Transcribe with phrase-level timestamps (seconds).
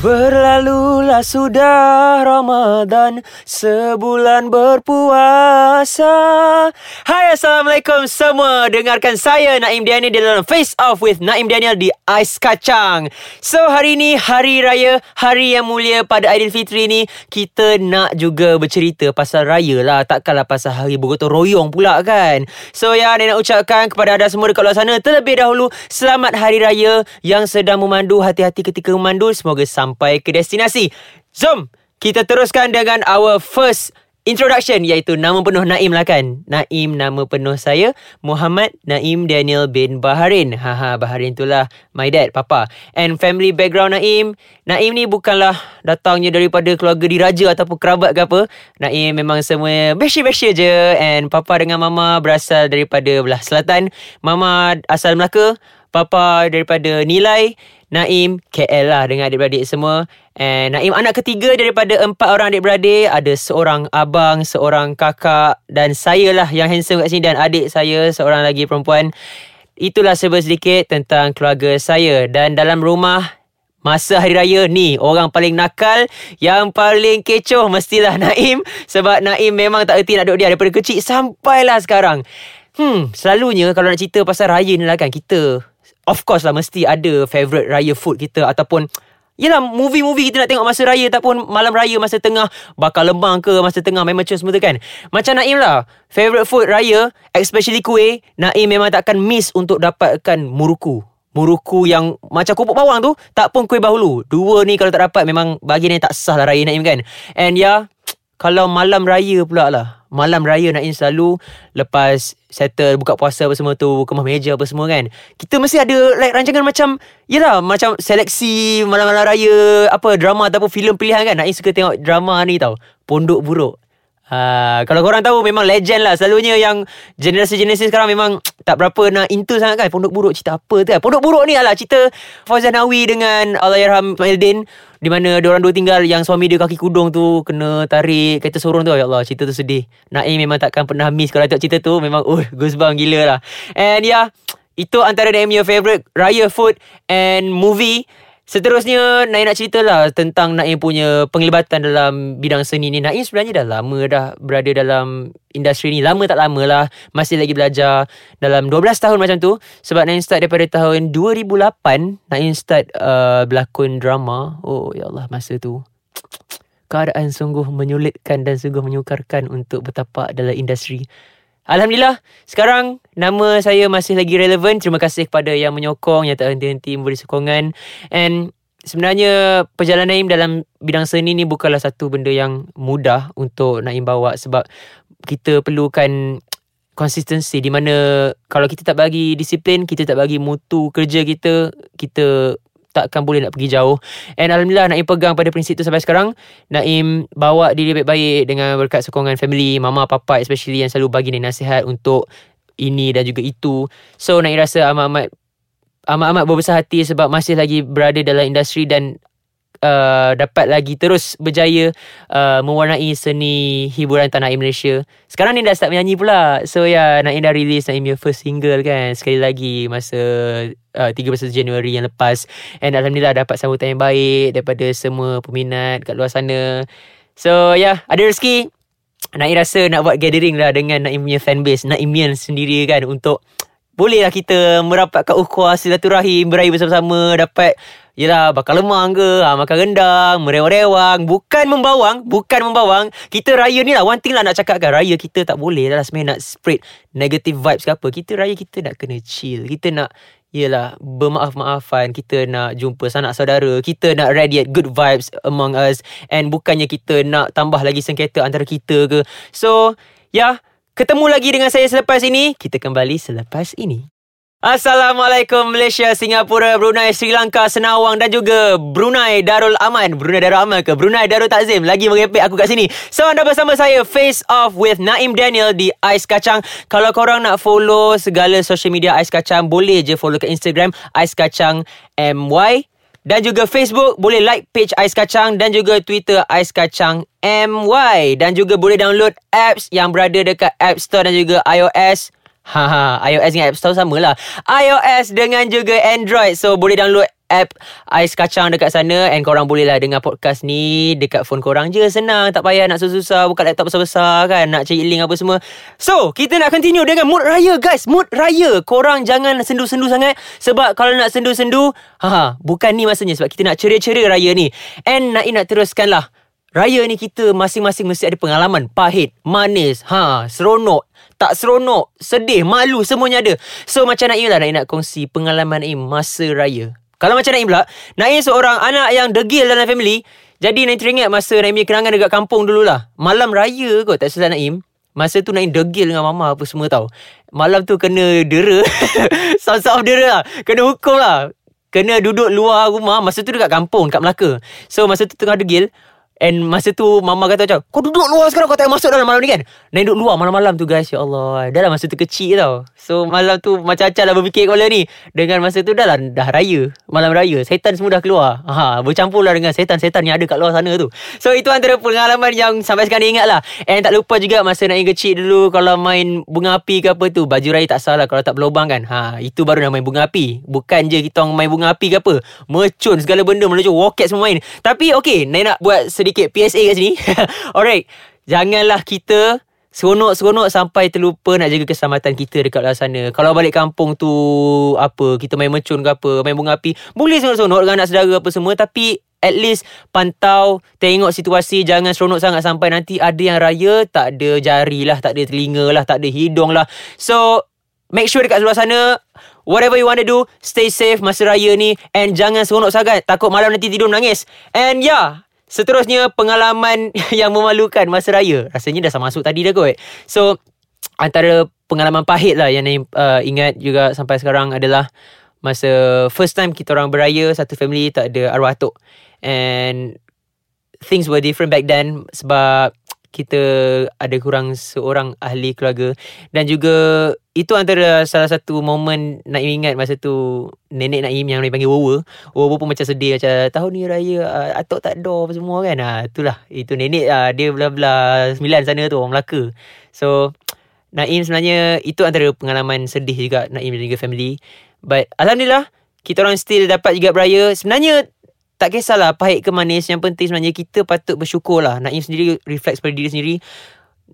[0.00, 6.16] Berlalulah sudah Ramadan Sebulan berpuasa.
[7.04, 8.08] Hai Assalamualaikum.
[8.08, 13.12] Semua Dengarkan saya Naim Daniel dalam Face Off with Naim Daniel di Ais Kacang.
[13.44, 19.12] So hari ini Hari Raya Hari yang mulia pada Aidilfitri ni Kita nak juga bercerita
[19.12, 20.08] pasal raya lah.
[20.08, 22.48] Takkanlah pasal hari bergotong royong pula kan?
[22.72, 26.56] So ya Saya nak ucapkan kepada anda semua dekat luar sana Terlebih dahulu Selamat Hari
[26.56, 28.24] Raya Yang sedang memandu.
[28.24, 29.28] Hati-hati ketika memandu.
[29.36, 30.94] Semoga sampai sampai ke destinasi.
[31.34, 31.66] Jom,
[31.98, 33.90] kita teruskan dengan our first
[34.28, 36.44] introduction iaitu nama penuh Naim lah kan.
[36.44, 40.52] Naim nama penuh saya Muhammad Naim Daniel bin Baharin.
[40.54, 42.68] Haha, Baharin itulah my dad, papa.
[42.92, 44.36] And family background Naim,
[44.68, 48.40] Naim ni bukanlah datangnya daripada keluarga diraja ataupun kerabat ke apa.
[48.78, 53.88] Naim memang semua beshi-beshi je and papa dengan mama berasal daripada belah selatan.
[54.20, 55.56] Mama asal Melaka,
[55.90, 57.54] papa daripada Nilai
[57.90, 60.06] Naim KL lah dengan adik-beradik semua.
[60.38, 66.30] And Naim anak ketiga daripada empat orang adik-beradik Ada seorang abang, seorang kakak Dan saya
[66.30, 69.10] lah yang handsome kat sini Dan adik saya seorang lagi perempuan.
[69.74, 72.30] Itulah serba sedikit tentang keluarga saya.
[72.30, 73.26] Dan dalam rumah
[73.82, 76.06] Masa hari raya ni Orang paling nakal
[76.38, 78.62] Yang paling kecoh Mestilah Naim.
[78.86, 82.22] Sebab Naim memang tak erti nak duduk dia Daripada kecil Sampailah sekarang.
[82.78, 85.69] Hmm Selalunya Kalau nak cerita pasal raya ni lah kan Kita
[86.08, 88.88] Of course lah mesti ada favourite raya food kita ataupun
[89.40, 93.48] Yelah movie-movie kita nak tengok masa raya ataupun malam raya masa tengah bakal lembang ke
[93.64, 94.76] masa tengah main macam semua tu kan.
[95.08, 95.88] Macam Naim lah.
[96.12, 101.00] Favourite food raya, especially kuih, Naim memang takkan miss untuk dapatkan muruku.
[101.32, 104.28] Muruku yang macam kupuk bawang tu, tak pun kuih bahulu.
[104.28, 107.00] Dua ni kalau tak dapat memang bagian yang tak sah lah raya Naim kan.
[107.32, 107.78] And ya, yeah,
[108.36, 111.38] kalau malam raya pula lah malam raya Naim selalu
[111.72, 115.06] lepas settle buka puasa apa semua tu kemah meja apa semua kan
[115.38, 116.98] kita mesti ada like rancangan macam
[117.30, 121.38] yalah macam seleksi malam-malam raya apa drama ataupun filem pilihan kan.
[121.38, 122.74] Naim suka tengok drama ni tau.
[123.06, 123.74] Pondok Buruk
[124.30, 126.14] Uh, kalau korang tahu memang legend lah.
[126.14, 126.86] Selalunya yang
[127.18, 129.86] generasi-generasi sekarang memang tak berapa nak into sangat kan.
[129.90, 131.02] Pondok Buruk cerita apa tu kan?
[131.02, 131.98] Pondok Buruk ni adalah cerita
[132.46, 134.38] Fauzan Nawi dengan Allahyarham Ismail
[135.00, 138.62] di mana dia orang dua tinggal yang suami dia kaki kudung tu kena tarik kereta
[138.62, 138.94] sorong tu.
[138.94, 139.90] Ya Allah cerita tu sedih.
[140.14, 141.34] Naim memang takkan pernah miss.
[141.34, 143.38] Kalau tengok cerita tu memang uh goosebumps gila lah.
[143.74, 144.30] And yeah
[144.78, 146.78] itu antara Naim your favourite raya food
[147.10, 148.06] and movie
[148.50, 152.98] Seterusnya Naim nak cerita lah Tentang Naim punya Penglibatan dalam Bidang seni ni.
[152.98, 156.02] Naim sebenarnya dah lama dah Berada dalam Industri ni.
[156.02, 156.84] Lama tak lama lah.
[157.14, 158.10] Masih lagi belajar
[158.42, 159.52] Dalam 12 tahun macam tu.
[159.86, 164.58] Sebab Naim start daripada tahun 2008 Naim start uh, Berlakon drama.
[164.66, 165.86] Oh ya Allah Masa tu
[166.90, 171.06] Keadaan sungguh menyulitkan Dan sungguh menyukarkan Untuk bertapak dalam industri
[171.68, 172.20] Alhamdulillah.
[172.48, 174.80] Sekarang Nama saya masih lagi relevan.
[174.80, 177.76] Terima kasih kepada yang menyokong Yang tak henti-henti Memberi sokongan.
[178.08, 184.08] And Sebenarnya Perjalanan Naim dalam Bidang seni ni Bukanlah satu benda yang Mudah Untuk Naim
[184.08, 184.64] bawa Sebab
[185.20, 186.40] Kita perlukan
[186.96, 192.56] Konsistensi Di mana Kalau kita tak bagi disiplin Kita tak bagi mutu kerja kita Kita
[192.90, 193.96] takkan boleh nak pergi jauh.
[194.34, 196.34] And Alhamdulillah Naim pegang pada prinsip tu sampai sekarang.
[196.68, 201.46] Naim bawa diri baik-baik Dengan berkat sokongan family Mama, papa especially Yang selalu bagi Naim
[201.46, 202.26] nasihat Untuk
[202.80, 203.86] ini dan juga itu.
[204.18, 205.30] So Naim rasa amat-amat
[206.10, 209.20] Amat-amat berbesar hati Sebab masih lagi berada dalam industri Dan
[209.84, 211.92] uh, dapat lagi terus berjaya
[212.30, 215.04] uh, mewarnai seni hiburan tanah air Malaysia.
[215.26, 216.64] Sekarang ni dah start menyanyi pula.
[216.68, 219.16] So ya, yeah, Naim dah release Naim your first single kan.
[219.16, 220.20] Sekali lagi masa
[220.96, 222.46] uh, 13 Januari yang lepas.
[222.84, 226.84] And Alhamdulillah dapat sambutan yang baik daripada semua peminat kat luar sana.
[227.34, 228.68] So ya, yeah, ada rezeki.
[229.30, 231.86] Naim rasa nak buat gathering lah dengan Naim punya fanbase.
[231.86, 233.44] Naimian sendiri kan untuk
[233.98, 237.76] bolehlah kita merapatkan ukhuwah silaturahim beraya bersama-sama dapat
[238.20, 241.24] Yelah bakal lemang ke ha, Makan rendang Merewang-rewang.
[241.24, 243.08] Bukan membawang Bukan membawang.
[243.32, 246.04] Kita raya ni lah One thing lah nak cakap kan Raya kita tak boleh lah
[246.04, 246.84] Sebenarnya nak spread
[247.16, 248.06] Negative vibes ke apa.
[248.12, 249.64] Kita raya kita nak kena chill.
[249.64, 250.12] Kita nak
[250.52, 252.12] Yelah Bermaaf-maafan.
[252.12, 253.80] Kita nak jumpa sanak saudara.
[253.80, 256.04] Kita nak radiate good vibes Among us.
[256.28, 259.24] And bukannya kita nak Tambah lagi sengketa Antara kita ke.
[259.54, 259.96] So
[260.30, 260.54] Ya yeah,
[261.00, 264.04] Ketemu lagi dengan saya selepas ini Kita kembali selepas ini
[264.60, 270.20] Assalamualaikum Malaysia, Singapura, Brunei, Sri Lanka, Senawang dan juga Brunei Darul Aman.
[270.20, 270.92] Brunei Darul Aman ke?
[270.92, 271.88] Brunei Darul Takzim.
[271.88, 272.84] Lagi merepek aku kat sini.
[273.08, 276.60] So anda bersama saya Face Off with Naim Daniel di Ais Kacang.
[276.92, 281.32] Kalau korang nak follow segala social media Ais Kacang, boleh je follow ke Instagram Ais
[281.32, 281.88] Kacang
[282.20, 282.84] MY.
[283.20, 288.40] Dan juga Facebook boleh like page Ais Kacang dan juga Twitter Ais Kacang MY.
[288.40, 292.32] Dan juga boleh download apps yang berada dekat App Store dan juga iOS
[292.70, 294.34] Ha, ha, iOS dengan App Store sama lah.
[294.68, 296.54] iOS dengan juga Android.
[296.54, 297.74] So, boleh download app
[298.06, 302.06] Ais Kacang dekat sana and korang boleh lah dengar podcast ni dekat phone korang je.
[302.08, 305.58] Senang, tak payah nak susah-susah buka laptop besar-besar kan, nak cari link apa semua.
[305.98, 308.06] So, kita nak continue dengan mood raya guys.
[308.06, 308.80] Mood raya.
[308.86, 311.90] Korang jangan sendu-sendu sangat sebab kalau nak sendu-sendu,
[312.22, 314.70] ha, bukan ni masanya sebab kita nak ceria-ceria raya ni.
[315.04, 316.30] And Naim nak teruskan lah.
[316.70, 321.02] Raya ni kita masing-masing mesti ada pengalaman Pahit, manis, ha, seronok
[321.34, 323.58] Tak seronok, sedih, malu Semuanya ada
[323.90, 327.84] So macam Naim lah Naim nak kongsi pengalaman Naim masa raya Kalau macam Naim pula
[328.16, 330.24] Naim seorang anak yang degil dalam family
[330.58, 333.12] Jadi Naim teringat masa Naim punya kenangan dekat kampung dululah.
[333.20, 334.80] Malam raya kot tak silap Naim
[335.12, 337.10] Masa tu Naim degil dengan mama apa semua tau.
[337.52, 338.80] Malam tu kena dera
[339.64, 340.42] Sound-sound dera lah.
[340.64, 341.50] Kena hukum lah.
[341.90, 344.50] Kena duduk luar rumah Masa tu dekat kampung Dekat Melaka.
[344.88, 345.92] So masa tu tengah degil
[346.40, 349.44] And masa tu Mama kata macam Kau duduk luar sekarang Kau tak masuk dalam malam
[349.44, 349.60] ni kan?
[349.92, 351.68] Naik duduk luar malam-malam tu guys Ya Allah.
[351.68, 352.88] Dah lah masa tu kecil tau.
[352.96, 355.04] So malam tu Macam-macam lah berfikir kepala ni.
[355.36, 356.90] Dengan masa tu dah lah Dah raya.
[357.12, 358.64] Malam raya Setan semua dah keluar.
[358.64, 361.12] Ha, Bercampur lah dengan setan-setan Yang ada kat luar sana tu.
[361.36, 365.12] So itu antara pengalaman Yang sampai sekarang ingat lah And tak lupa juga Masa naik
[365.12, 368.56] kecil dulu Kalau main bunga api ke apa tu Baju raya tak salah Kalau tak
[368.56, 369.04] berlubang kan?
[369.04, 370.64] Ha, Itu baru nak main bunga api.
[370.64, 372.40] Bukan je kita main bunga api ke apa.
[372.64, 374.56] Mercun segala benda Menuju roket semua main.
[374.80, 377.12] Tapi okay Naik nak buat sedikit sedikit PSA kat sini.
[377.76, 378.06] Alright.
[378.46, 379.60] Janganlah kita
[379.90, 383.34] seronok-seronok sampai terlupa nak jaga keselamatan kita dekat luar sana.
[383.34, 384.30] Kalau balik kampung tu
[384.96, 388.48] apa, kita main mercun ke apa, main bunga api, boleh seronok-seronok dengan anak saudara apa
[388.54, 394.06] semua tapi at least pantau tengok situasi jangan seronok sangat sampai nanti ada yang raya
[394.06, 396.86] tak ada jari lah, tak ada telinga lah, tak ada hidung lah.
[397.18, 397.66] So
[398.14, 399.18] make sure dekat luar sana
[399.68, 403.54] Whatever you want to do Stay safe masa raya ni And jangan seronok sangat Takut
[403.54, 408.66] malam nanti tidur menangis And yeah Seterusnya pengalaman yang memalukan masa raya.
[408.74, 409.94] Rasanya dah sama masuk tadi dah kot.
[410.26, 410.58] So
[411.14, 412.84] antara pengalaman pahit lah yang
[413.14, 415.06] uh, ingat juga sampai sekarang adalah
[415.62, 418.98] masa first time kita orang beraya satu family tak ada arwah atuk.
[419.40, 420.18] And
[421.00, 422.92] things were different back then sebab
[423.30, 423.62] kita
[424.18, 426.14] ada kurang seorang ahli keluarga.
[426.50, 431.90] Dan juga itu antara salah satu momen nak ingat masa tu nenek Naim yang dipanggil
[431.90, 432.22] Wowo
[432.54, 435.96] Wowo pun macam sedih macam tahun ni raya uh, atuk tak ada apa semua kan?
[435.98, 436.56] Ha, itulah.
[436.70, 439.62] Itu nenek uh, dia belah-belah sembilan sana tu orang Melaka.
[440.10, 440.54] So
[441.10, 444.58] Naim sebenarnya itu antara pengalaman sedih juga Naim dan juga family.
[445.02, 445.90] But Alhamdulillah
[446.22, 447.72] kita orang still dapat juga beraya.
[447.72, 448.28] Sebenarnya
[448.80, 453.04] tak kisahlah pahit ke manis Yang penting sebenarnya kita patut bersyukur lah Naim sendiri reflect
[453.04, 453.56] pada diri sendiri.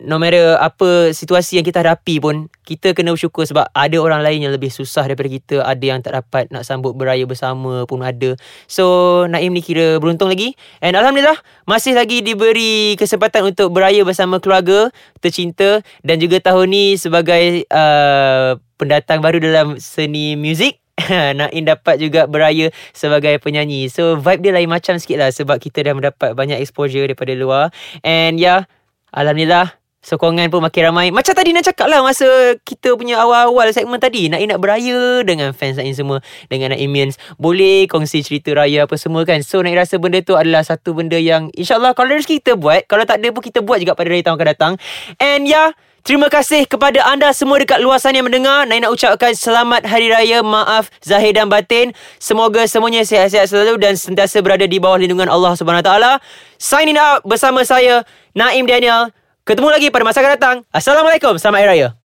[0.00, 4.48] No matter apa situasi yang kita hadapi pun Kita kena bersyukur sebab ada orang lain
[4.48, 8.32] yang lebih susah daripada kita Ada yang tak dapat nak sambut beraya bersama pun ada.
[8.64, 10.56] So Naim ni kira beruntung lagi.
[10.80, 11.36] And Alhamdulillah
[11.68, 14.88] masih lagi diberi kesempatan untuk beraya bersama keluarga
[15.20, 20.80] tercinta Dan juga tahun ni sebagai uh, pendatang baru dalam seni muzik
[21.38, 23.88] Naim dapat juga beraya sebagai penyanyi.
[23.88, 27.74] So vibe dia lain macam sikit lah sebab kita dah mendapat banyak exposure daripada luar.
[28.04, 28.68] And yeah,
[29.10, 31.12] Alhamdulillah sokongan pun makin ramai.
[31.12, 34.32] Macam tadi nak cakap lah masa kita punya awal-awal segmen tadi.
[34.32, 36.24] Naim nak beraya dengan fans Naim semua.
[36.48, 37.20] Dengan Naimians.
[37.36, 39.44] Boleh kongsi cerita raya apa semua kan.
[39.44, 42.88] So Naim rasa benda tu adalah satu benda yang insyaAllah kalau rezeki kita buat.
[42.88, 44.72] Kalau tak ada pun kita buat juga pada raya tahun akan datang.
[45.20, 45.76] And yeah.
[46.00, 48.64] Terima kasih kepada anda semua dekat luar sana yang mendengar.
[48.64, 50.40] Naik nak ucapkan selamat Hari Raya.
[50.40, 51.92] Maaf Zahir dan Batin.
[52.16, 56.16] Semoga semuanya sihat-sihat selalu dan sentiasa berada di bawah lindungan Allah Subhanahu Taala.
[56.56, 59.12] Signing out bersama saya Naim Daniel.
[59.44, 60.56] Ketemu lagi pada masa akan datang.
[60.72, 61.36] Assalamualaikum.
[61.36, 61.90] Selamat Hari Raya.